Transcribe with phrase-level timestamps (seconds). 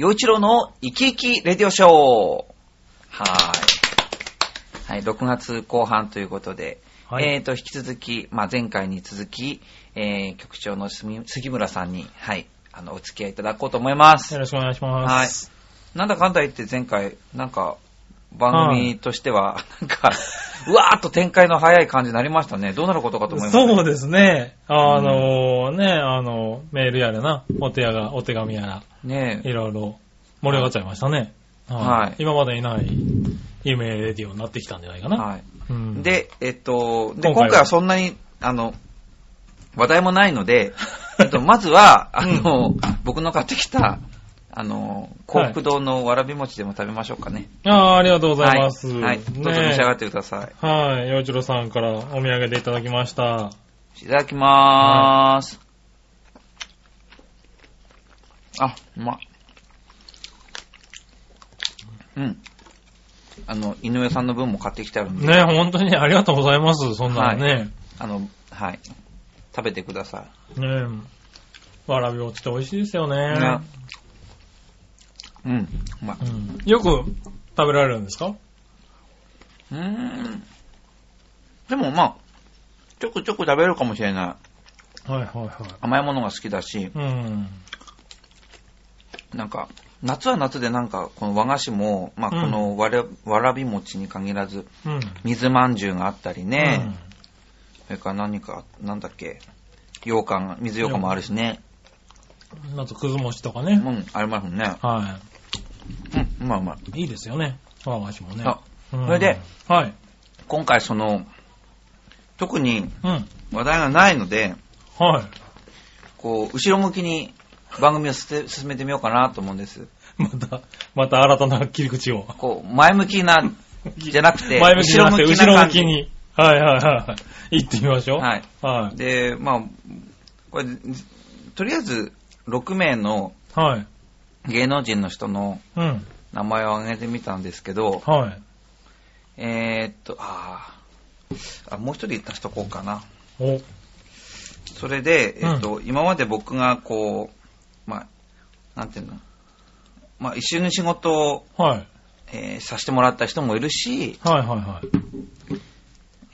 [0.00, 1.88] 陽一郎の生き生きレディオショー。
[1.88, 4.92] はーい。
[4.92, 9.60] はい、6月後半ということで、はいえーと、引き続き、まあ、前回に続き、
[9.94, 14.32] えー、局長の杉杉村さんに、はい、あの、お付き合いいただこうと思います。
[14.32, 15.52] よろしくお願いします。
[15.94, 17.76] なんだかんだ言って前回、なんか、
[18.36, 20.10] 番組としては、なんか、
[20.68, 22.72] うわーっと展開の早い感じになりましたね。
[22.72, 23.52] どうなることかと思います。
[23.52, 24.56] そうですね。
[24.68, 29.98] あのね、あの、メールやらな、お手やが、お手紙やら、ねいろいろ
[30.42, 31.32] 盛り上がっちゃいましたね。
[31.68, 32.90] はい今までにない
[33.62, 35.16] 夢レディオになってきたんじゃないかな。
[35.16, 35.42] はい。
[35.70, 38.74] うん、で、えっと、で、今回は今回はそんなに、あの、
[39.76, 40.72] 話題もないので、
[41.20, 43.98] えっと、まずは、あの、僕の買ってきた、
[44.52, 47.48] あの、幸福堂のわらび餅でも食べましょうかね。
[47.64, 48.88] ああ、ありがとうございます。
[48.88, 49.02] はい。
[49.02, 50.66] はいどうぞ召し上がってください。
[50.66, 51.08] はい。
[51.08, 53.52] 洋一郎さんからお土産でいただきました。
[54.02, 55.60] いただきまーす。
[58.58, 59.18] あ、うまっ。
[62.16, 62.42] うん。
[63.46, 66.94] あの、井上さんの分も買ってきてあるんで、ね、本当にありがとうございます。
[66.94, 67.70] そんなのね。
[67.98, 68.80] あの、はい。
[69.54, 70.26] 食べてくださ
[70.56, 70.60] い。
[70.60, 70.66] ね
[71.86, 73.38] わらび餅って美味しいですよね。
[73.38, 73.58] ね
[75.44, 75.58] うん、
[76.02, 76.16] うまい。
[76.20, 77.04] うんよく
[77.56, 78.34] 食べられるんですか？
[79.72, 80.42] うーん。
[81.68, 82.14] でもまあ、
[82.98, 85.10] ちょくちょく食べるかもしれない。
[85.10, 85.48] はいはいはい。
[85.80, 87.48] 甘いものが好きだし、うん。
[89.34, 89.68] なんか、
[90.02, 95.00] 夏は夏でなんか、この和菓子も、まあ、うんこのわら,、わらび餅に限らず、うん。
[95.24, 96.94] 水まんじゅうがあったりね、
[97.86, 99.40] それから何か、なんだっけ、
[100.02, 101.60] 羊羹、水羊羹もあるしね、
[102.72, 102.80] うん。
[102.80, 103.74] あと、くず餅とかね。
[103.74, 104.76] うん、ありますもんね。
[104.82, 105.20] はうん、う
[106.40, 106.98] まいうまい。
[106.98, 107.02] い。
[107.02, 107.58] いいですよね。
[107.84, 108.44] 和菓子もね。
[108.46, 108.60] あ
[108.92, 109.38] うんそれで、
[109.68, 109.94] はい。
[110.48, 111.24] 今回その、
[112.38, 113.28] 特にうん。
[113.52, 114.54] 話題がないので、
[114.98, 115.24] はい。
[116.18, 117.32] こう、後ろ向きに
[117.80, 119.86] 番組を進進めてみようかなと思うんです。
[120.18, 120.60] また、
[120.94, 122.22] また新たな切り口を。
[122.22, 123.38] こう、前向きな、
[123.96, 126.10] じゃなくて、 前向きじゃなくて、後ろ向きに。
[126.36, 127.16] はいはいは
[127.50, 127.62] い。
[127.62, 128.18] 行ってみましょう。
[128.20, 128.42] はい。
[128.62, 128.96] はい。
[128.96, 129.62] で、まあ、
[130.50, 130.64] これ、
[131.54, 132.12] とりあえず、
[132.48, 133.86] 6名のはい。
[134.50, 136.06] 芸能人の人のうん。
[136.32, 138.42] 名前を挙げてみたんですけど、はい。
[139.36, 143.02] えーっと、あーあ、もう一人足しとこうかな。
[143.38, 143.60] お。
[144.74, 147.30] それで、えっと、今まで僕がこ
[147.86, 148.06] う、ま
[148.76, 149.14] あ、なんていうの、
[150.18, 151.86] まあ、一緒に仕事を、はい。
[152.32, 154.80] えーさせてもらった人もいるし、はいはいは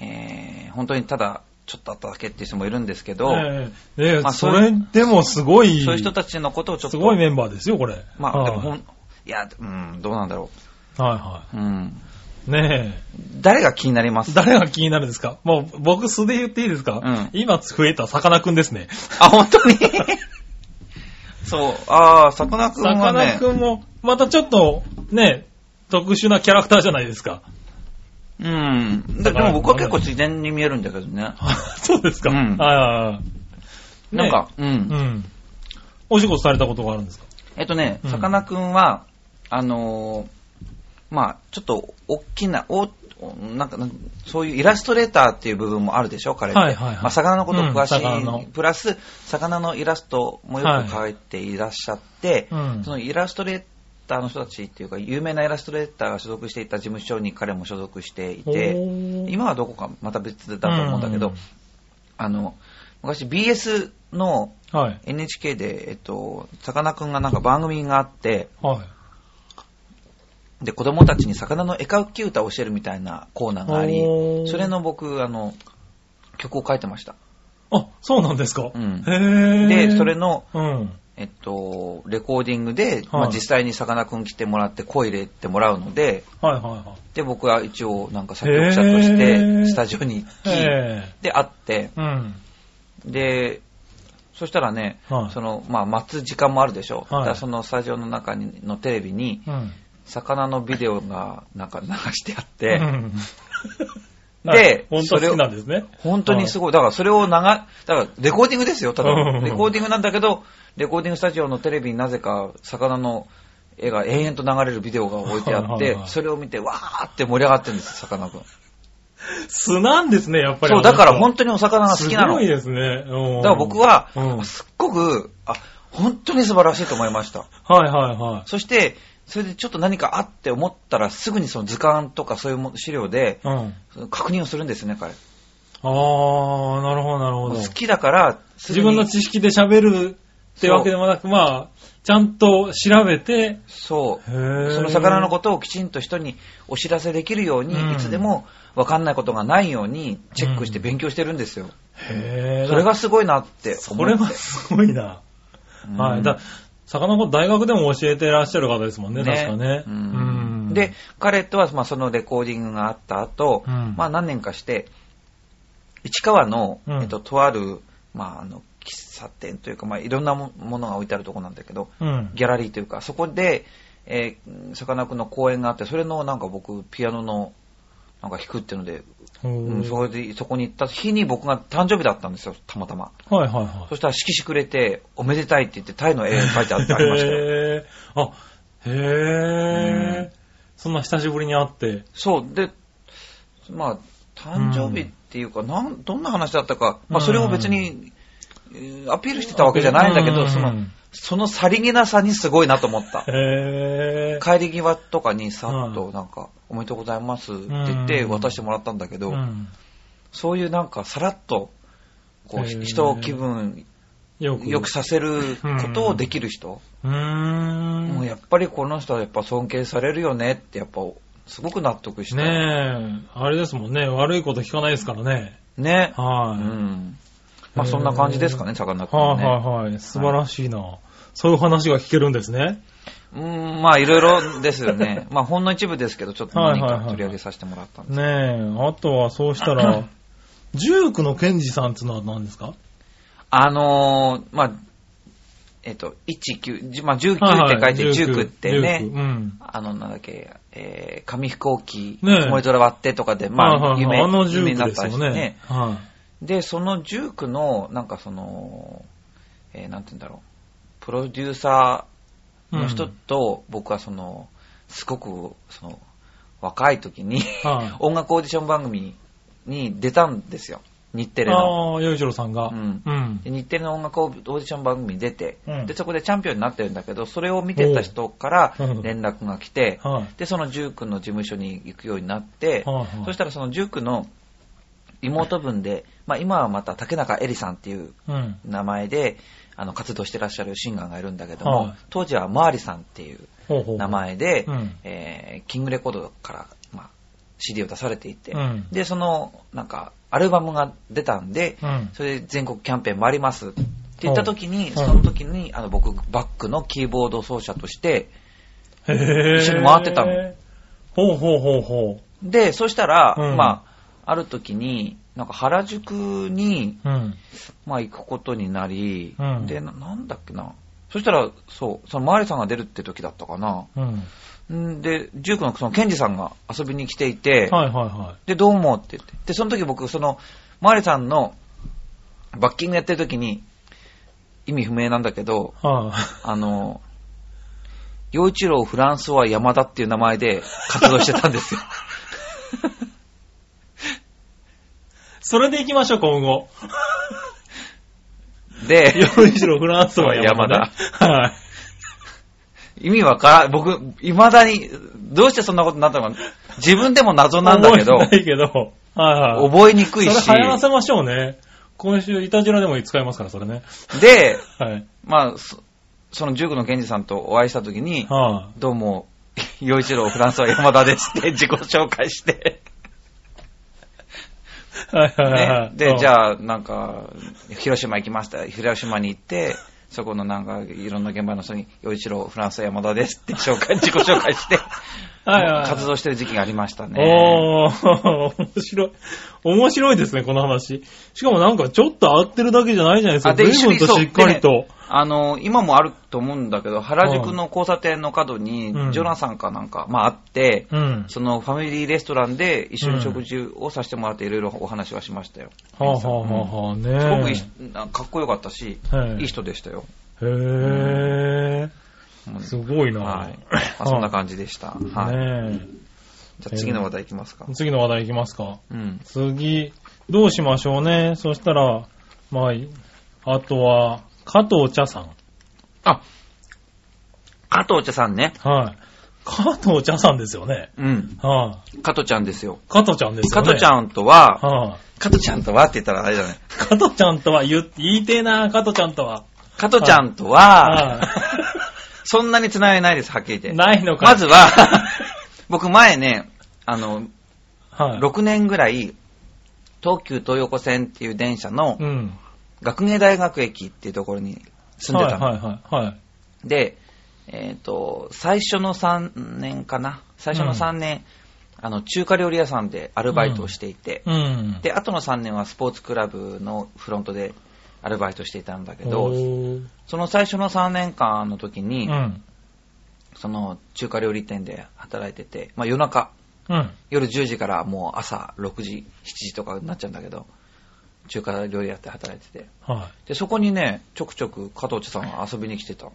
[0.01, 0.05] い。
[0.05, 8.05] えー本当にただ、ちょっとあっただけっていう人もいるんですけど、ええええまあそれでもすごい、そういう人たちのことをちょっと、すごいメンバーですよ、これ。
[8.19, 8.85] まあ、はいでもほん、
[9.27, 10.51] いや、うん、どうなんだろ
[10.99, 11.57] はいはう。
[11.57, 12.01] うん。
[12.49, 12.51] い。
[12.51, 13.03] ね
[13.41, 14.31] 誰が気になります？
[14.31, 14.35] え。
[14.35, 15.39] 誰が気になるんですか？
[15.45, 17.01] もう、僕素で言っていいですか？
[17.05, 18.89] うん今増えたさかなクンですね。
[19.21, 19.77] あ、本当に？
[21.45, 25.47] そう、ああ、さかなクンさかなはね、クンも、またちょっと、ね、
[25.91, 27.43] 特殊なキャラクターじゃないですか。
[28.41, 29.05] うん。
[29.23, 31.35] ででも僕は結構自然に見えるんだけどね。
[31.83, 32.31] そうですか。
[32.31, 33.21] うんはいはいは
[34.13, 34.17] い。
[34.17, 34.61] なんか、う。
[34.63, 35.25] ね、うんん。
[36.11, 37.25] お仕事されたことがあるんですか？
[37.57, 39.05] えっとねう、んさかなクンは、
[39.51, 40.37] あのー
[41.11, 42.89] まあちょっと、大きな、お
[43.57, 43.79] なんか、
[44.27, 46.61] そういうイラストレーターっていう部分もあるでしょ、彼って。
[46.61, 46.97] はいはいはい。
[46.97, 52.83] まあ、魚のこと詳しい、うんプラス、魚のイラストもよく描いていらっしゃって、うん。
[52.85, 53.63] そのイラストレー
[54.07, 58.75] ターの人たちっていうか、有名なイラストレーターが所属していた事務所に彼も所属していて、
[59.29, 61.35] 今はどこかまた別だと思うんだけど、うん。
[62.19, 62.55] あの、
[63.03, 65.01] 昔 BS のはい。
[65.07, 68.79] NHK で、えっと、さかなクンがなんか番組があって、はい。
[70.63, 74.03] で、子供たちに魚の絵描き歌を教えるみたいなコーナーがあり
[74.47, 75.55] それの僕、あの、
[76.39, 77.15] 曲を書いてました。
[77.71, 78.71] あ、そうなんですか？
[78.75, 80.93] うんへーで、それ、の、うん。
[81.19, 87.15] えっと、レコーディングで、まあ、はい実際にさかなクン来てもらって声入れてもらうので、はいはいはい。
[87.15, 92.35] で、僕は一応なんか作曲者としへて、ースタジオに行き、えで、会って、えうん。
[93.07, 93.63] で、
[94.35, 97.07] そしたらね、はいその、まあ、待つ時間もあるでしょ。
[97.09, 99.73] はいだそのスタジオの中にのテレビに、うん。
[100.07, 103.13] 魚のビデオがなんか流してあっうて、ん
[104.45, 105.85] ではい本当それを好きなんですね。
[105.99, 106.73] 本当にすごい。
[106.73, 109.45] だからそれを流、だからレコーディングですよ、ただうん。
[109.45, 110.45] レコーディングなんだけど、
[110.77, 113.27] レコーディングスタジオのテレビになぜか魚の
[113.79, 118.43] 絵が延々と流れるビデオが置いてあってそれを見てわーって盛り上がってるんです、魚くん。
[119.49, 120.75] 素なんですね、やっぱり。
[120.75, 122.35] そう、だから本当当にお魚が好きなの。
[122.35, 123.05] すごいだですね。
[123.05, 125.55] だから僕はうん、すっごく、あ、
[125.91, 127.41] 本当に素晴らしいと思いました。
[127.41, 128.43] はいはいはい。
[128.47, 133.41] そして、それでちょっと何かあって思ったら、すぐにその図鑑とかそういうも資料で、
[134.11, 135.13] 確認をするんですね、彼。
[135.83, 137.57] あー、なるほどなるほど。
[137.57, 140.17] 好きだから、自分の知識で喋る
[140.57, 141.69] ってわけでもなく、まあ、
[142.05, 144.31] ちゃんと調べて、そう。
[144.31, 146.37] その魚のことをきちんと人に
[146.69, 148.47] お知らせできるように、うんいつでも
[148.77, 151.67] 分かんないことがないようにチェックして勉強してるんですよ。
[152.11, 154.13] へーそれがすごいなってそ思って。
[154.15, 155.21] れはすごいな。
[155.89, 156.23] うんはい。
[156.23, 156.39] だ
[156.87, 159.85] 魚の大学でも教えてらっしゃる方ですもんね、確かね。
[159.87, 160.75] うん。
[160.75, 163.95] で、彼とは、まあ、そのレコーディングがあった後、うん。
[163.97, 164.87] まあ、何年かして、
[166.05, 167.03] 市川の、うん。
[167.03, 167.81] えっと、とある、
[168.15, 172.31] まあ、あの、喫茶店というか、まあ、いろんなもものが置いてあるところなんだけど、うん。
[172.35, 173.67] ギャラリーというか、そこで、
[174.07, 177.53] えーさかなクンの公演があって、それのなんか僕、ピアノの、
[178.23, 179.03] なんか弾くっていうので、
[179.45, 179.49] う
[179.81, 183.13] ん、それで、そこに行った日に僕が誕生日だったんですよ、たまたま。
[183.29, 183.87] はいはいはい。
[183.91, 187.35] そしたら色紙くれて、おめでたいって言って、タイの絵描いてあってありましたよ。
[187.35, 187.85] へー
[188.15, 188.31] あ、
[188.87, 190.31] へー
[190.77, 192.05] そんな久しぶりに会って。
[192.15, 192.71] そう、で、
[193.71, 193.99] まあ、
[194.35, 200.73] 誕生日っていうか、なん、どんな話だったか、まあ、それを別に、えーアピールしてたわけじゃないんだけど、うんその、
[201.13, 203.21] そのさりげなさにすごいなと思った。
[203.29, 209.69] へー帰り際とかにさっと、なんか、おめでとうございますって言ってうん渡してもらったんだけど、うん
[210.33, 211.71] そういうなんか、さらっと、
[212.49, 213.87] こう、人を気分
[214.39, 214.69] よく。
[214.69, 218.09] 良くさせることをできる人、うーん。
[218.09, 221.01] もうやっぱりこの人はやっぱ尊敬されるよねって、やっぱ、
[221.47, 222.43] すごく納得した。
[222.43, 224.09] ねえ、あれですもんね。
[224.09, 225.59] 悪いこと聞かないですからね。
[225.79, 226.13] ね。
[226.17, 226.61] はい。
[226.61, 227.17] うん。
[227.75, 229.47] まあそんな感じですかね、さかなクンははいね。
[229.47, 230.01] はいはい。
[230.01, 230.99] 素晴らしいな。
[231.35, 232.83] そういう話が聞けるんですね。
[233.37, 235.27] うん、まあいろいろですよね。
[235.31, 238.19] まあほんの一部ですけど、ちょっと何はいはいはいか取り上げさせてもらったんです。
[238.19, 240.05] ねえ、あとはそうしたら、
[240.75, 242.73] ジュークのケンジさんっていうのは何ですか？
[243.51, 244.71] あのー、まあ、
[245.83, 249.59] えっと、19、じまあ19って書いて19ってね、19うん。
[249.61, 255.59] あの、なんだっけ、えー、紙飛行機、ねえ曇り空割ってとかで、まあ、はいはいはい夢、あのジュ夢になったりしてねね。。
[255.69, 255.97] は
[256.43, 259.05] で、その19の、なんかその、
[259.75, 262.16] えー、なんて言うんだろう、プロデューサー
[262.73, 264.49] の人と、僕はその、
[264.89, 265.99] すごく、その、
[266.61, 267.41] 若い時に。
[268.01, 269.15] 音楽オーディション番組
[269.67, 270.81] に出たんですよ。
[271.17, 271.95] 日テレの。
[271.95, 272.69] ああ、洋一郎さんが。
[272.69, 273.41] うんうん。
[273.43, 280.27] で日テレの音楽オーディション番組に出て、うんで、そこでチャンピオンになってるんだけど、それを見てた人から連絡が来て、はい。
[280.37, 282.85] で、そのジュークの事務所に行くようになって、
[283.25, 284.27] そしたらそのジュークの
[285.23, 288.57] 妹分で、まあ今はまた竹中絵里さんっていううん。
[288.65, 289.39] 名前で、
[289.77, 291.95] あの、活動してらっしゃるシンガーがいるんだけども、はい。
[292.11, 293.97] 当時はマーリさんっていうほうほう。
[293.97, 294.97] 名前で、うん。
[295.05, 297.11] えーキングレコードから、まあ、
[297.59, 298.87] CD を出されていて、うん。
[298.91, 302.11] で、その、なんか、アルバムが出たんで、うん。
[302.13, 303.83] それで全国キャンペーン回りますって
[304.21, 304.95] 言った時に、うん。
[304.95, 308.31] その時に、あの、僕、バックのキーボード奏者として、
[309.07, 310.33] 一緒に回ってたの。
[311.15, 313.57] ほうほうほうほで、そしたら、うん。
[313.57, 313.86] まあ、
[314.27, 316.11] ある時に、なんか原宿
[316.51, 317.09] に、う。
[317.09, 317.35] うん。
[317.87, 320.73] まあ行くことになり、うんでな、なんだっけな。
[321.11, 323.87] そしたら、そう、そのマーリさんが出るって時だったかな。
[323.97, 324.97] うん。
[324.97, 329.33] んで、ジュークのそのケンジさんが遊びに来ていて、はいはいはで、どうもって言って。
[329.47, 330.39] で、その時僕、その、
[330.81, 331.55] マーリさんの
[332.59, 333.63] バッキングやってる時に、
[334.67, 335.87] 意味不明なんだけど、い。
[335.87, 336.13] はい。
[336.43, 337.01] あの、
[338.33, 341.81] 洋一郎フランスは山田っていう名前で活動してたんですよ。
[345.49, 346.67] それで行きましょう、今後。
[348.89, 350.91] で、洋一郎フランスは山田、ね。
[351.21, 351.53] は
[353.01, 353.07] い。
[353.07, 356.37] 意味わからん、僕、未だに、どうしてそんなことになったのか、
[356.79, 358.65] 自分でも謎なんだけど、覚えけど。
[359.15, 359.71] はいはい。
[359.71, 361.61] 覚えにくいしそ、れ流行らせましょうね。
[361.97, 363.83] 今週、イタジラでも使いますから、それね。
[364.21, 365.07] で、はい。
[365.25, 365.81] まあ、そ
[366.33, 369.29] その塾の賢治さんとお会いしたときに、はどうも、
[369.81, 372.96] 洋一郎フランスは山田ですって自己紹介して、い。
[375.13, 375.91] はいはいはい。
[375.91, 376.33] ね、で、じあ。
[376.33, 377.31] ゃあ、なんか、
[377.79, 378.65] 広島行きました。
[378.67, 379.77] 広島に行って、
[380.11, 384.79] そこのなんか、いろんな現場の人に、洋一郎フランスは山田ですって紹介、自己紹介して、
[385.47, 387.21] 活動してる時期がありましたね。
[387.21, 389.13] おー、面白い。
[389.63, 391.03] 面白いですね、この話。
[391.35, 393.55] しかもなんかちょっと合ってるだけじゃないじゃないですか。
[393.55, 394.87] 随分としっかりと。
[395.09, 401.25] あの、今もあると思うんだけど、原宿の交差点の角にうん、ジョナサンかなんか、まああって、うん。
[401.29, 405.71] そのファミリーレストランで一緒に食事をさせてもらっていろいろお話はしましたよ。
[405.99, 410.05] はあはあはあはあねすごくかっこよかったし、はいいい人でしたよ。
[410.43, 412.06] へー。
[412.61, 413.59] すごいなはい。
[413.71, 414.97] まあ、そんな感じでした。
[415.15, 415.37] はい。
[415.73, 415.81] ね
[416.59, 417.75] じゃあ次の話題いきますかえ。。
[417.75, 418.79] 次の話題いきますか。
[418.91, 419.21] うん。
[419.25, 419.93] 次、
[420.31, 421.35] どうしましょうね。
[421.37, 422.07] そしたら、
[422.51, 425.31] まあ、あとは、加藤茶さん。
[426.05, 426.23] あ、
[427.69, 428.55] 加藤茶さんね。
[428.63, 429.07] はい。
[429.45, 430.91] 加藤茶さんですよね。
[430.97, 431.39] うん。
[431.41, 431.99] はい。
[431.99, 432.79] 加藤ちゃんですよ。
[432.89, 433.67] 加藤ちゃんですよね。
[433.67, 435.21] 加藤ちゃんとは、はい。
[435.21, 436.59] 加藤ちゃんとはって言ったらあれだね。
[436.69, 439.45] 加藤ちゃんとは言って、言いてえな、加藤ちゃんとは。
[439.77, 441.29] 加藤ちゃんとは、はい。
[442.27, 443.73] そんなに繋がりないです、はっきり言って。
[443.73, 444.27] ないのか。
[444.27, 444.69] まずは、
[445.71, 446.51] 僕前ね、
[446.85, 447.23] あの、
[447.93, 448.19] はい。
[448.19, 449.15] 6年ぐらい、
[450.03, 452.39] 東急東横線っていう電車のうん。
[452.83, 454.61] 学芸大学駅っていうところに
[454.99, 455.47] 住んでたの。
[455.47, 456.05] はいはいはい。
[456.05, 456.69] はい。
[456.69, 456.99] で、
[457.49, 460.21] えっ、と、最初の3年かな。
[460.37, 461.25] 最初の3年、
[461.81, 464.81] あの、中華料理屋さんでアルバイトをしていて、うん。
[464.83, 467.55] で、後の3年はスポーツクラブのフロントで
[468.03, 472.43] アルバイトしていたんだけおど、ーその最初の3年間の時に、うん。
[473.37, 476.31] その中華料理店で働いてて、まあ夜中、
[476.69, 476.91] うん。
[477.11, 480.47] 夜10時からもう朝6時、7時とかになっちゃうんだけど、
[481.29, 482.67] 中華料理屋って働いてて。
[482.83, 486.07] はで、そこにね、ちょくちょく加藤茶さんが遊びに来てた。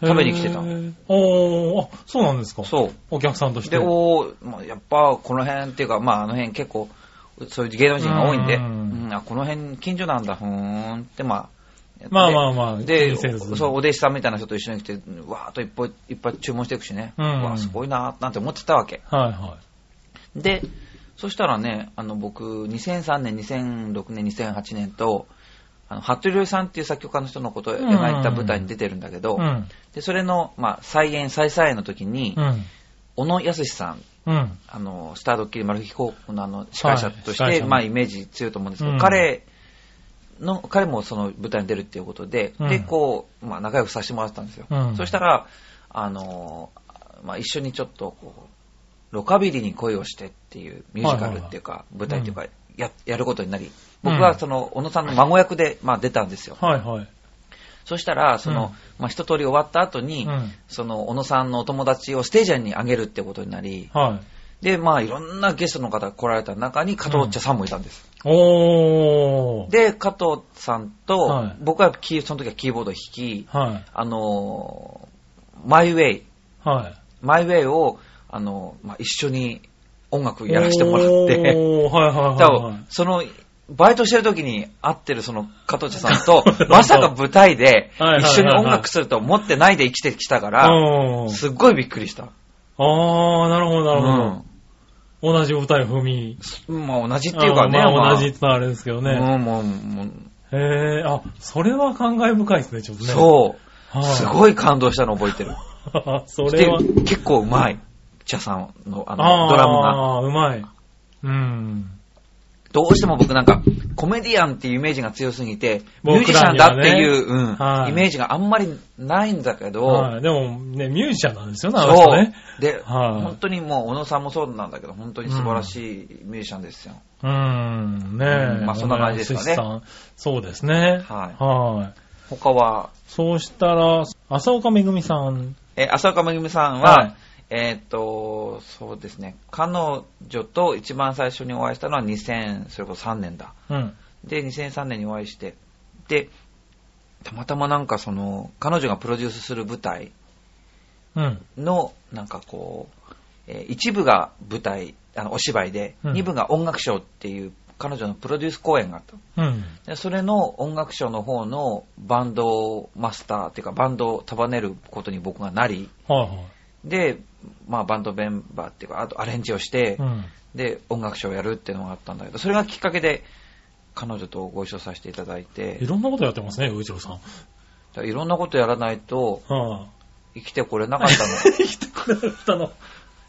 [0.00, 2.92] 食べに来てたおー、あ、そうなんですかそう。
[3.10, 3.78] お客さんとして。
[3.78, 4.34] で、お
[4.66, 6.88] やっぱこの辺っていうか、まああの辺結構、
[7.48, 8.83] そういう芸能人が多いんで、ううん
[9.14, 11.48] んあこの辺近所なんだ、ふーんって、まあ。
[12.10, 13.28] まあまあまあ気で、そ
[13.68, 14.92] う、お弟子さんみたいな人と一緒に来て、
[15.26, 19.00] わーっといっぱいいっぱい注文していくしね、うんわーすごいなーなんて思ってたわけ。
[19.06, 19.56] はいは
[20.36, 20.62] で、
[21.16, 25.26] そしたらね、あの僕、2003年、2006年、2008年と、
[25.88, 29.40] あの、服部良さんっていう作曲家の人のことを描いた舞台に出てるんだけど、い。
[29.40, 29.68] うん。
[29.94, 32.64] で、それの、まあ、再演、再再演の時に、うん。
[33.16, 34.58] 小野康さん、うん。
[34.68, 39.44] あの、スタードッキリマル秘航空のあの、司会者として、はいまあ、イメージ強いと思うんですけど、うん彼
[40.40, 44.66] の、彼もその舞台に出るっていうことで、うんで、こう、まあ、仲良くさせてもらってたんですよ。
[44.68, 45.46] うんそしたら、
[45.90, 46.70] あの、
[47.22, 53.70] まあ、一緒にちょっと、こう、ロカビリーに恋をしてっていうミュージカルっていうか、舞台っていうか、や、やることになり、
[54.02, 56.56] 僕はその、小野さんの孫役で、まあ、出たんですよ。
[56.60, 57.08] はいはい。
[57.84, 64.64] そしたら、その、うんまあ、一通り終わった後に、うんその、小野さんのお友達をステージに上げるってことになり、はい。
[64.64, 68.08] で、まあ、いろんなゲストの方が来られた中に、加藤茶さんもいたんです。
[68.24, 69.70] おー。
[69.70, 73.84] で、加藤さんと、はい僕はキーその時はキーボードを弾き、はい。
[73.92, 76.26] あのーマイウェイ、
[76.62, 76.94] はい。
[77.20, 77.98] マイウェイを、
[78.28, 79.60] あのーまあ、一緒に
[80.10, 82.84] 音楽やらせてもらって、おー、はいはいはいはい。
[82.88, 83.22] その、
[83.68, 92.24] バイトしてる時に会ってるその加藤茶さんと、 まさか舞台で一緒に音楽すると思ってないで生きてきたから、うんすっごいびっくりした。
[92.24, 94.44] あー、なるほどなるほど。
[95.32, 96.36] 同じ舞台踏み。
[96.68, 96.86] うん。
[96.86, 99.12] まあ同じっていうかね、ままああ同じってのはあれですけどね。
[99.12, 100.06] うん、もう、もう
[100.52, 103.10] へー、あ、それは感慨深いですね、ちょっとね。
[103.10, 103.56] そ
[103.94, 103.98] う。
[103.98, 104.04] はい。
[104.14, 105.52] すごい感動したの覚えてる。
[106.26, 106.78] それは。
[106.82, 107.78] で結構うまい。
[108.26, 109.90] 茶さんのあのドラムが。
[109.90, 110.64] あー、うまい。
[111.22, 111.90] うん。
[112.74, 113.62] どうしても僕なんか、
[113.94, 120.22] コメディアンっていうイメージが強すぎて、ミュー僕ジシャンだっていう、うんはいイメージがあんまりないんだけど、はい。
[120.22, 122.34] でもね、ミュージシャンなんですよね、あの人ね。。
[122.58, 126.94] で、はい本当にもう、小野さんもそうなんだけど、本当に素晴らしいミュージシャンですよ。
[127.22, 128.58] うーん、ねえ。
[128.58, 129.82] うんまあそんな感じですかねさん
[130.16, 131.04] そうですね。
[131.08, 132.00] はいはい。
[132.28, 135.54] 他は、そうしたら、浅岡めぐみさん。
[135.76, 137.14] えー浅岡めぐみさんは、はい
[137.56, 143.52] えーっと、そうですね、彼女と一番最初にお会いしたのは2000、それこそ3年だ。
[143.70, 143.96] うん。
[144.24, 145.54] で、2003年にお会いして、
[146.08, 146.30] で、
[147.22, 150.10] たまたまなんかその、彼女がプロデュースする舞台
[151.14, 151.46] うん。
[151.56, 153.14] の、なんかこう、
[153.46, 159.42] えー一部が舞台、あの、お芝居で、うん二部が音楽賞っていう彼女のプロデュース公演があった。
[159.42, 159.64] うん。
[159.86, 166.88] でそれの音楽賞の方のバンドマスターっていうかバンドを束ねることに僕がなり、はいはい。
[166.88, 167.18] で、
[167.68, 170.24] まあバンドメンバーっていうか、あとアレンジをして、うん。
[170.54, 173.24] で、音楽賞をやるっていうのがあったんだけど、それがきっかけで
[173.94, 177.18] 彼女とご一緒させていただいてい、ろんなことやってますね、ういちろさ
[178.00, 178.04] ん。
[178.04, 179.86] いろんなことやらないとは
[180.34, 181.34] 生きてこれなかったの。
[181.64, 181.68] い。
[181.68, 182.72] 来てくれたの。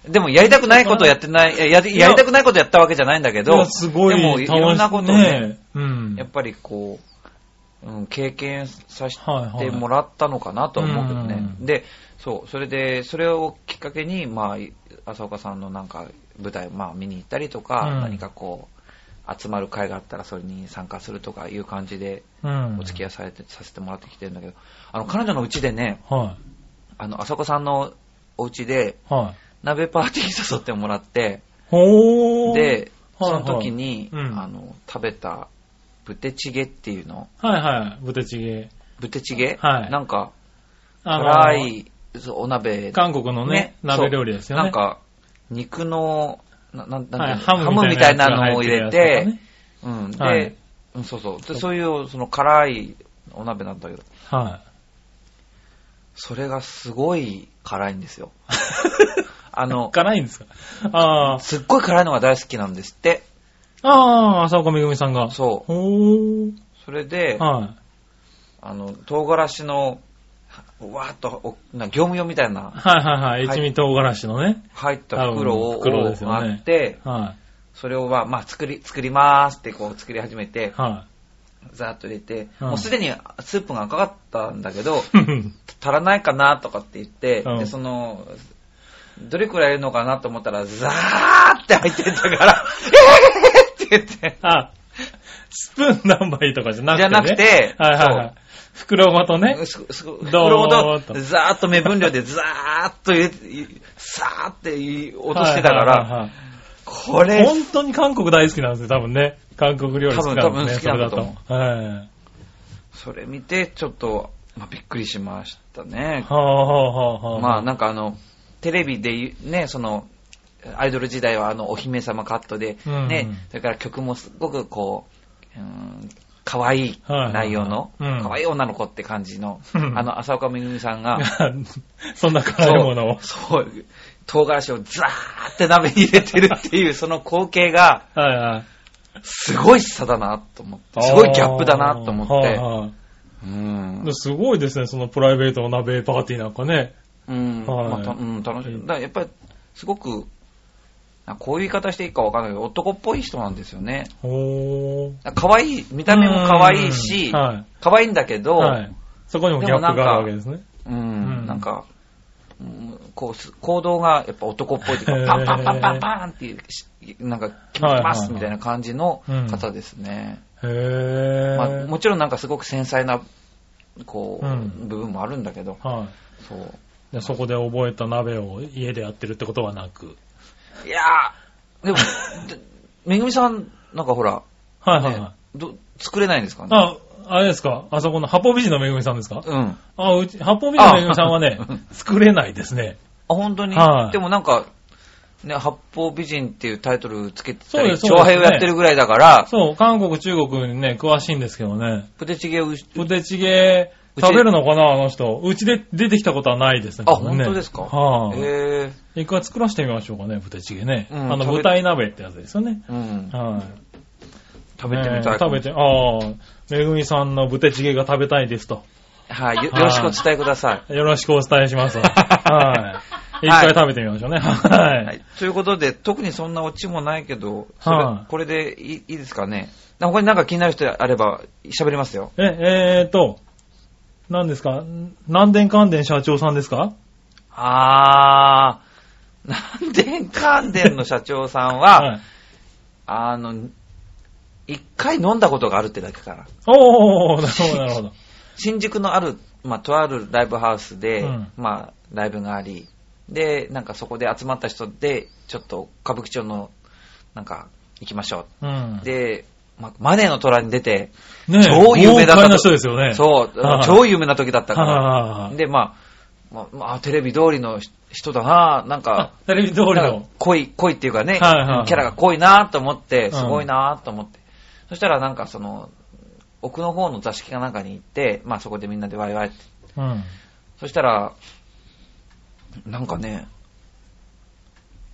[0.07, 6.15] でもやりたくないことやってない、ややりたくないことやったわけじゃないんだけど、すごいでもいろんなことをね、うん。
[6.17, 6.99] やっぱりこ
[7.83, 11.35] う、うん、経験させはいはいてもらったのかなと思うけどね。
[11.59, 11.85] うんで、
[12.25, 14.57] そう、それで、それをきっかけに、ま
[15.05, 16.07] あ、浅岡さんのなんか
[16.41, 18.67] 舞台、まあ見に行ったりとか、うん何かこ
[19.27, 22.79] う、集まる会があったらそれに参加するとかいう感じでうん。
[22.79, 24.53] お付き合いされて、させてもらってきてるんだけど、
[24.91, 26.35] あの、彼女のうちでね、は
[26.97, 27.93] あの、浅岡さんの
[28.37, 29.13] お家でい。
[29.13, 29.35] はい。
[29.63, 32.53] 鍋パーティーに誘ってもらって、ほー。
[32.55, 35.47] で、はいその時に、はいうんあの、食べた、
[36.05, 38.03] ブテチゲっていうのはいはい。
[38.03, 38.69] ぶてちげ。
[38.99, 39.57] ブテチゲ？
[39.61, 40.31] はいなんか、
[41.03, 41.91] あの辛い
[42.31, 42.91] お鍋。
[42.91, 44.63] 韓国のね、鍋料理ですよね。
[44.63, 44.99] なんか、
[45.49, 46.39] 肉の、
[46.73, 49.27] ななんなんていうのはいハハムみたいなのを入れてて、
[49.83, 50.11] うん。
[50.11, 50.55] で、はい
[50.95, 51.41] うんそうそう。
[51.41, 52.95] で、そういう、その辛い
[53.33, 54.59] お鍋なんだけど、は
[56.15, 58.31] それがすごい辛いんですよ。
[59.51, 59.67] あい。
[59.67, 60.45] の、辛いんですか？
[60.93, 63.23] あすっごい辛いのが大好きなんですって。
[63.83, 63.89] あ。
[63.89, 65.29] ああ、浅岡めぐみさんが。
[65.31, 65.71] そう。
[65.73, 66.51] ほー。
[66.85, 67.75] それで、は
[68.61, 69.99] あの、唐辛子の
[70.79, 73.45] わーっと、おな業務用みたいなはいはいはい。
[73.45, 74.63] 一味唐辛子のね。
[74.73, 77.35] 入った袋を袋ですよねあって、は
[77.73, 81.05] それをまあ、まあ、作り、作りまーすってこう作り始めてい。、は
[81.73, 85.01] ザーッと入れて、うんもうすでにスープが赤かったんだけど、い。
[85.81, 88.27] 足らないかなとかって言って、うんで、その、
[89.19, 92.63] どれくらいいるのかなと思ったら、ザーって入ってたから、
[93.87, 94.71] えーって言って、あ、
[95.49, 97.09] スプーン何杯とかじゃなくて、ね。
[97.09, 98.33] じゃなくてはいはいはい。
[98.75, 99.55] 袋ごとね。
[99.55, 103.35] 袋ごっとと、ザーッと目分量でザーッと入れて、
[103.97, 106.31] さーって落としてたかはいはいら、はいはい
[106.85, 109.39] これ、本当に韓国大好きなんですよ、多分ね。
[109.57, 111.83] 韓国料理好きなんですね、多分多分好きなんだと思うそれだと。
[111.83, 112.09] はい。
[112.93, 116.25] それ見て、ちょっと、まあ、びっくりしましたね。
[116.29, 117.39] はあはあはあはあ。
[117.41, 118.17] まあなんかあの、
[118.61, 120.07] テレビでね、その、
[120.77, 125.05] アイドル時代はあの、お姫様カットで、うんね、それから曲もすごくこ
[125.55, 126.09] う、うん、
[126.45, 131.19] 可愛い内容の、うん可愛い女の子って感じの、うんあの、浅岡めぐみさんが、
[132.15, 133.17] そんな辛いものを。
[133.19, 133.67] そう、
[134.27, 138.03] 唐辛子をザーって鍋に入れてるっていう、 その光景が。
[139.23, 142.59] すごい差だなと思って、すごいギャップだなと思って、
[143.43, 144.03] うん。
[144.11, 146.93] すごいですね、そのプライベートの鍋パーティーなんかね。
[147.27, 148.85] うん、うん、楽しい。
[148.85, 149.27] だやっぱり、
[149.73, 150.34] すごく、あ
[151.33, 154.05] こういう言い方していいかわかんないけど、男っぽい人なんですよね。
[154.21, 155.33] ほー。
[155.33, 157.65] 可愛い、見た目も可愛いし、うんはい。
[157.81, 158.95] 可愛いんだけど、はい。
[159.27, 160.61] そこにもギャップがあるわけですね。
[160.85, 161.85] うん、うんなんか、
[162.61, 166.85] うんこうす、行動がやっぱ男っぽいっていうか、パンパンパンパンパンっていう、し
[167.19, 170.41] なんか、決ますみたいな感じのうん方ですね。
[170.61, 171.57] へー。
[171.57, 173.21] まあ、もちろんなんかすごく繊細な、
[174.05, 176.43] こう、うん部分もあるんだけど、はい。
[176.43, 176.59] そう。
[177.11, 180.17] でそこで覚えた鍋を家でやってるってことはなく。
[180.85, 181.97] いやー、でも、
[182.47, 182.59] で
[183.05, 184.37] めぐみさん、なんかほら、ね
[184.81, 185.57] はいはいはい。
[185.57, 186.69] ど作れないんですかね？
[186.71, 186.95] あ、
[187.27, 187.85] あれですか？
[187.91, 189.41] あそこの八方美人のめぐみさんですか？
[189.45, 189.77] うん。
[189.97, 192.97] あ、うち、八方美人のめぐみさんはねあ、作れないですね。
[193.27, 194.65] あ、本当に、はいでもなんか、
[195.43, 202.09] ね、八方美人っていうタイトルつけてたり、そうですそうです長編をやってるぐらいだから、そう、韓国、中国にね、詳しいんですけどね。
[202.17, 205.39] プテチゲを、プテチゲ食べるのかなあの人。
[205.43, 207.05] うちで出てきたことはないですね。
[207.07, 207.81] あ、本当ですか？
[207.83, 208.43] はい、へ
[209.15, 211.07] え一回作らせてみましょうかね、プテチゲね。
[211.11, 212.81] あの、うん食べ舞台鍋ってやつですよね。
[212.89, 213.29] うん。
[213.31, 213.63] はい、
[214.81, 216.19] 食べてみたいね食べて、ああ、
[216.69, 218.83] めぐみさんのブテチゲが食べたいですと。
[219.27, 219.57] はい。
[219.57, 220.93] よよろしくお伝えください。
[220.93, 221.97] よろしくお伝えします。
[221.99, 223.01] は
[223.43, 223.47] い。
[223.47, 224.39] 一回食べてみましょうね。
[224.39, 225.05] はい。
[225.05, 225.21] はい。
[225.39, 229.67] ということで、特にそんなオチもないけど、はいこれでいいいいですかね？
[229.99, 232.31] 他になんか気になる人あれば喋りますよ。
[232.37, 233.39] え、えーと、
[234.29, 234.83] 何ですか？
[235.27, 236.93] 南電関電社長さんですか？
[237.51, 242.21] あー、南電関電の社長さんは、はい。
[243.07, 243.53] あの、
[244.67, 246.47] 一回飲んだことがあるってだけから。
[246.65, 248.11] おー、なるほど、なるほど。
[248.57, 252.87] 新宿のある、まあ、とあるライブハウスで、うんまあ、ライブがあり、
[253.29, 256.71] で、なんかそこで集まった人で、ちょっと歌舞伎町の、
[257.35, 257.67] なんか、
[257.99, 259.05] 行きましょうんう。。
[259.05, 259.45] で、
[259.79, 261.11] まあ、マネーの虎に出て、
[261.47, 263.13] ね超有名だった豪快な人ですよね。
[263.13, 265.55] そうは、い超有名な時だったかはら。
[265.55, 265.93] で、まあ、
[266.51, 270.25] まあ、まあ、テレビ通りの人だななんあか、、テレビ通りの。
[270.39, 274.39] 濃い、濃いっていうかね、はいはキャラが濃いなと思って、んすごいなと思って。
[274.89, 275.89] そしたらなんかその、
[276.61, 279.57] 奥の方の座敷かなんかに行って、まあそこでみんなでワイワイって。
[279.97, 280.23] うん。
[280.79, 281.33] そしたら、
[282.85, 283.47] なんかね、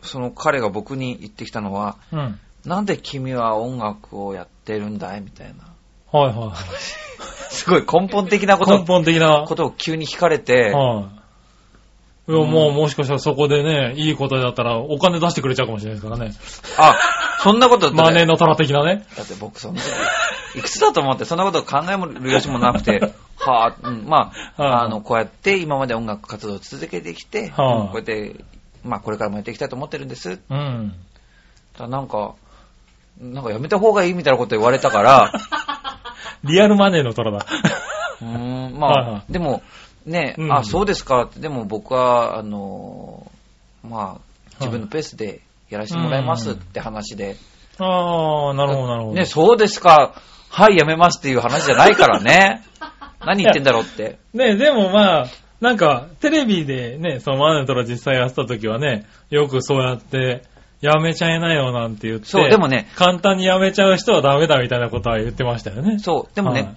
[0.02, 2.39] その彼が僕に言ってきたのは、うん。
[2.65, 5.71] なんで君は音楽をやってるんだいみたいな。
[6.12, 6.56] はいはい。
[7.54, 9.45] すごい根本的なこ根と、本的な。
[9.47, 11.10] ことを急に聞かれて、は
[12.28, 12.32] い。
[12.32, 16.34] いや、もうもしかしたらそこでね、いいことだったらお金出してくれちゃうかもしれないですからね。
[16.78, 16.95] あ、
[17.41, 19.06] そんなことだってマネーの虎的なね。
[19.17, 23.00] だって僕その時、いくつだと思ってそんなことを考える余地もなくて、
[23.38, 28.36] はあ、うん、まあ、はいあの、こうやって今まで音楽活動を続けてきて、はいうんこうやって、
[28.84, 30.39] まあこれからもやっていきたいと思ってるんです。
[30.50, 30.93] うん。
[31.76, 32.36] ただなんか、
[33.21, 35.31] なんかやめた方がいいみたいなこと言われたから、
[36.43, 37.45] リアルマネーの虎だ。
[38.21, 39.62] うーん、まあ、はいはいでも、
[40.05, 43.31] ね、うんあ、そうですかって、でも僕は、あの、
[43.88, 44.21] まあ、
[44.60, 47.38] 自分のペースでやらせてもらいますって話で、
[47.77, 49.13] ああ、なるほど、なるほど。
[49.13, 50.13] ね、そうですか、
[50.49, 52.63] はい、やめますっていう話じゃないからね。
[53.23, 54.17] 何言ってんだろうって。
[54.34, 55.25] ね、でもまあ、
[55.60, 60.43] なんか、テレビでね、そのマネーの虎実際やってた時はね、よくそうやって、
[60.82, 66.00] やめちゃいなよなんて言って、そうでもね簡単にやめちゃう人はダメだみたいなことは言ってましたよね。
[66.00, 66.76] そう、でもね、はい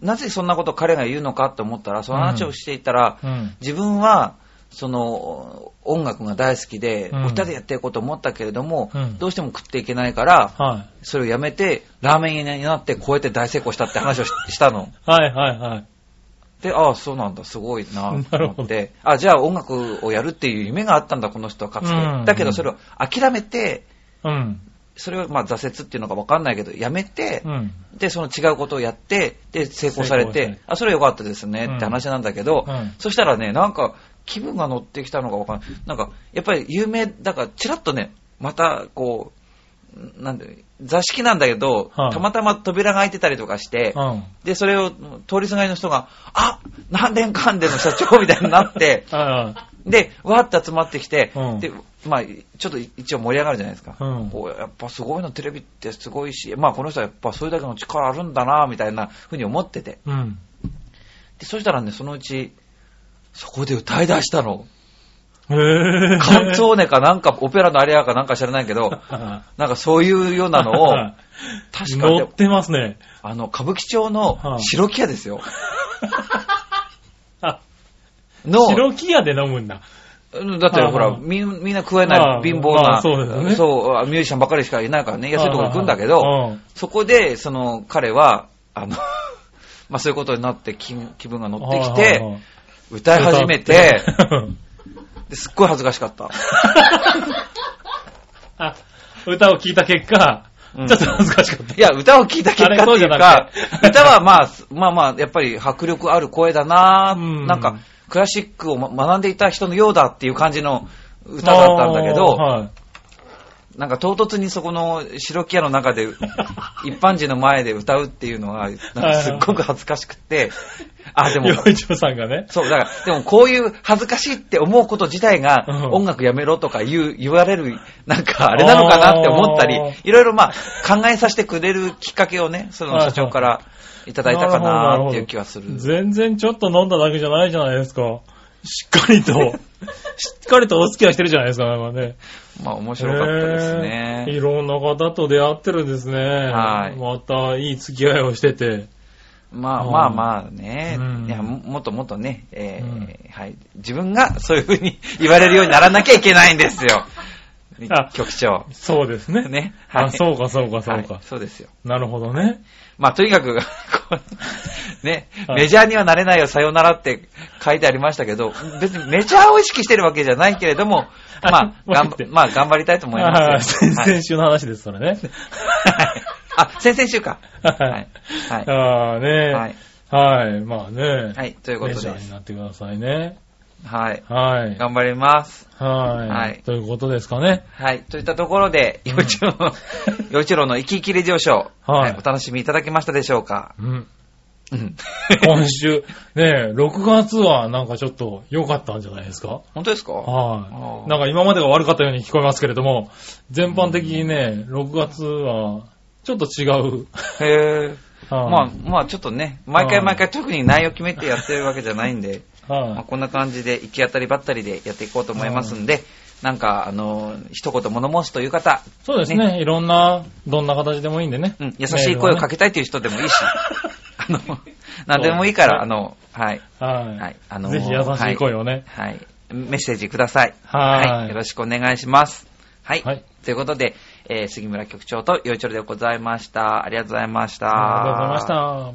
[0.00, 3.54] なぜそんなことを彼が言うのかと思ったら、その話をしていたら、うん。
[3.60, 4.34] 自分は、
[4.70, 11.04] その、音楽が大好きで、うん歌でやっていこうと思ったけれども、うんどうしても食っていけないから、はい。
[11.04, 14.88] それをやめて、ラーメン屋になって、こうやって大成功したって話をししたの。
[15.06, 15.84] はいはいはい。
[16.62, 21.94] で、ああ、そうなんだ、すごいな と思って、あじゃあ音楽をやるっていう夢があったんだ、この人はかつて。
[21.94, 23.84] うんだけどそれを諦めて、
[24.24, 24.60] うん。
[24.96, 27.72] それをまあ挫折っていうのか分かんないけど、やめて、うん。
[27.98, 35.68] で、その違うことをやって、で、成功されてて、あ、それは良かったですねうんって話なんだけど、うんそしたらね、なんか、気分が乗ってきたのか分かんない。
[35.86, 39.45] なんか、やっぱり有名、だから、ちらっとね、また、こう、
[40.18, 44.24] なんで、座敷なんだけど、はいたまたま扉が開いてたりとかして、うん。
[44.44, 49.06] で、それを通りすがりの人が、あ何年間での社長みたいになって。
[49.86, 51.72] で、わーって集まってきて、うんで、
[52.06, 52.22] まあ、
[52.58, 53.96] ちょっと一応盛り上がるじゃないですか。
[53.98, 59.98] うんこうやっぱすごいの、テレビってすごいし、まあこの人はやっぱそれだけの力あるんだな、みたいなふうに思ってて。
[60.06, 60.38] うん。
[61.38, 62.52] で、そしたらね、そのうち、
[63.32, 64.66] そこで歌い出したの。
[65.48, 65.58] カン
[66.54, 69.00] ツォーネかなんか、オペラのアリアかなんか知らないけど、
[69.56, 70.94] なんかそういうようなのを、
[71.72, 72.18] 確かに。
[72.18, 72.98] 乗っ、てますね。
[73.22, 75.40] あの、歌舞伎町の白木屋ですよ。
[77.42, 77.60] あ、
[78.44, 79.80] の、白木屋で飲むんだ。
[80.32, 86.62] うんだってほら、みんみんな食えなまあい貧乏な、まあそうミュージシャンばっかりしかいないからね、安いとこ行くんだけど、うん。
[86.74, 88.96] そこで、その、彼は、あの、
[89.88, 92.38] まあそういうことになって気気分が乗ってきてはい、
[92.90, 94.02] 歌い始めて
[95.28, 96.30] ですっごい恥ずかしかった。
[98.58, 98.74] あ、
[99.26, 100.44] 歌を聴いた結果、
[100.76, 100.86] うん。
[100.86, 101.74] ちょっと恥ずかしかった。
[101.74, 103.50] いや、歌を聴いた結果っていうか
[103.82, 107.46] 歌はまあ、まあまあ、やっぱり迫力ある声だな、うん。
[107.46, 107.76] なんか、
[108.08, 110.88] クラシックをま学んでいた人のようだっていう感じの
[111.24, 112.70] 歌だったんだけど、はい
[113.76, 116.08] なんか唐突にそこの白木屋の中で
[116.84, 120.50] 一般人の前で歌うっていうのは、なんかすっごく恥ずかしくって、
[121.14, 122.46] あ、でも、洋一郎さんがね。
[122.48, 130.52] そう、だから、でもこういう恥ずかしいって思うこと自体がうん音楽やめろとか言う、言われる、なんかあれなのかなって思ったりいろいろまあ
[130.86, 133.60] 考えさせてくれるきっかけをね、その社長から
[134.06, 135.66] いただいたかなっていう気はする。
[135.76, 138.20] 全然ちょっと飲んだだけじゃないじゃないですか。
[138.64, 139.54] しっかりと、
[140.16, 142.16] しっかりとお付き合いしてるじゃないですか、なんかね。
[142.62, 144.34] まあ面白かったですねへー。
[144.34, 146.18] いろんな方と出会ってるんですね。
[146.18, 148.86] はいまたいい付き合いをしてて。
[149.52, 157.06] まあうんまあまあね、うんいやももっともっとね、えーうんはい、自分がそういうふうに 言われるようにならなきゃいけないんですよ。
[157.90, 158.66] あ局長。
[158.72, 159.48] そうですね。
[159.48, 159.74] ね。
[159.92, 161.20] あ、そうか、そうか、そうはいか。
[161.22, 161.68] そうですよ。
[161.84, 162.60] なるほどね。
[162.98, 163.58] まあとにかく、
[165.02, 167.28] ね、はいメジャーにはなれないよ、さよならって
[167.62, 171.06] 書いてありましたけど、別にメジャーを意識してるわけじゃないけれども、
[171.42, 175.18] まあ、 頑張まあ頑張りたいと思います先はい々週の話です、それね。
[176.56, 177.38] あ、先々週か。
[177.62, 178.08] ははい
[178.48, 178.50] い。。
[178.50, 178.64] はい。
[178.66, 179.52] ああね。
[179.52, 179.74] はい。
[180.10, 180.60] はい。
[180.60, 181.32] まあね。
[181.36, 182.30] はい、ということメジャーに。
[182.30, 183.36] なってくださいね。
[183.84, 184.22] はい。
[184.28, 184.76] はい。
[184.78, 185.68] 頑張ります。
[185.78, 186.28] はい。
[186.28, 187.64] はいということですかね。
[187.72, 188.00] はい。
[188.02, 189.72] といったところで、洋一郎の、
[190.30, 193.74] 洋一郎の生き生きレジオショー、はいはいお楽しみいただけましたでしょうか？
[193.78, 194.06] うん。
[194.72, 194.96] うん。
[195.44, 196.02] 今週、
[196.34, 199.60] ね6月はなんかちょっと良かったんじゃないですか？
[199.74, 200.12] 本当ですか？
[200.12, 201.08] はい。
[201.08, 203.10] なんか今までが悪かったように聞こえますけれども、
[203.50, 205.84] 全般的にね、6月は
[206.24, 207.06] ちょっと違う。
[207.40, 207.94] へえ。
[208.30, 213.04] はいまあ、まあちょっとね、毎回はい毎回特に内容決めてやってるわけじゃないんで、まあ、はい。
[213.04, 216.02] こんな感じで行き当たりばったりでやっていこうと思いますんで、
[216.42, 219.60] なんか、あの、一言物申すという方、そうですね。
[219.60, 221.56] いろんな、どんな形でもいいんでね。
[221.58, 223.34] うん、優しい声をかけけたいという人でもいいし、
[224.18, 224.58] あの、
[225.06, 227.18] なんでもいいから、あの、はい、はい。
[227.18, 228.84] はい、あのぜひ優しい声をね。
[228.88, 229.20] はい。
[229.52, 230.54] メッセージください。
[230.64, 232.46] はいよろしくお願いします。
[232.82, 233.02] はい。
[233.02, 233.94] はいということで、
[234.28, 236.84] えー杉村局長とよいちょろでございました。
[236.84, 237.68] ありがとうございました。
[237.68, 238.92] ありがとうございました。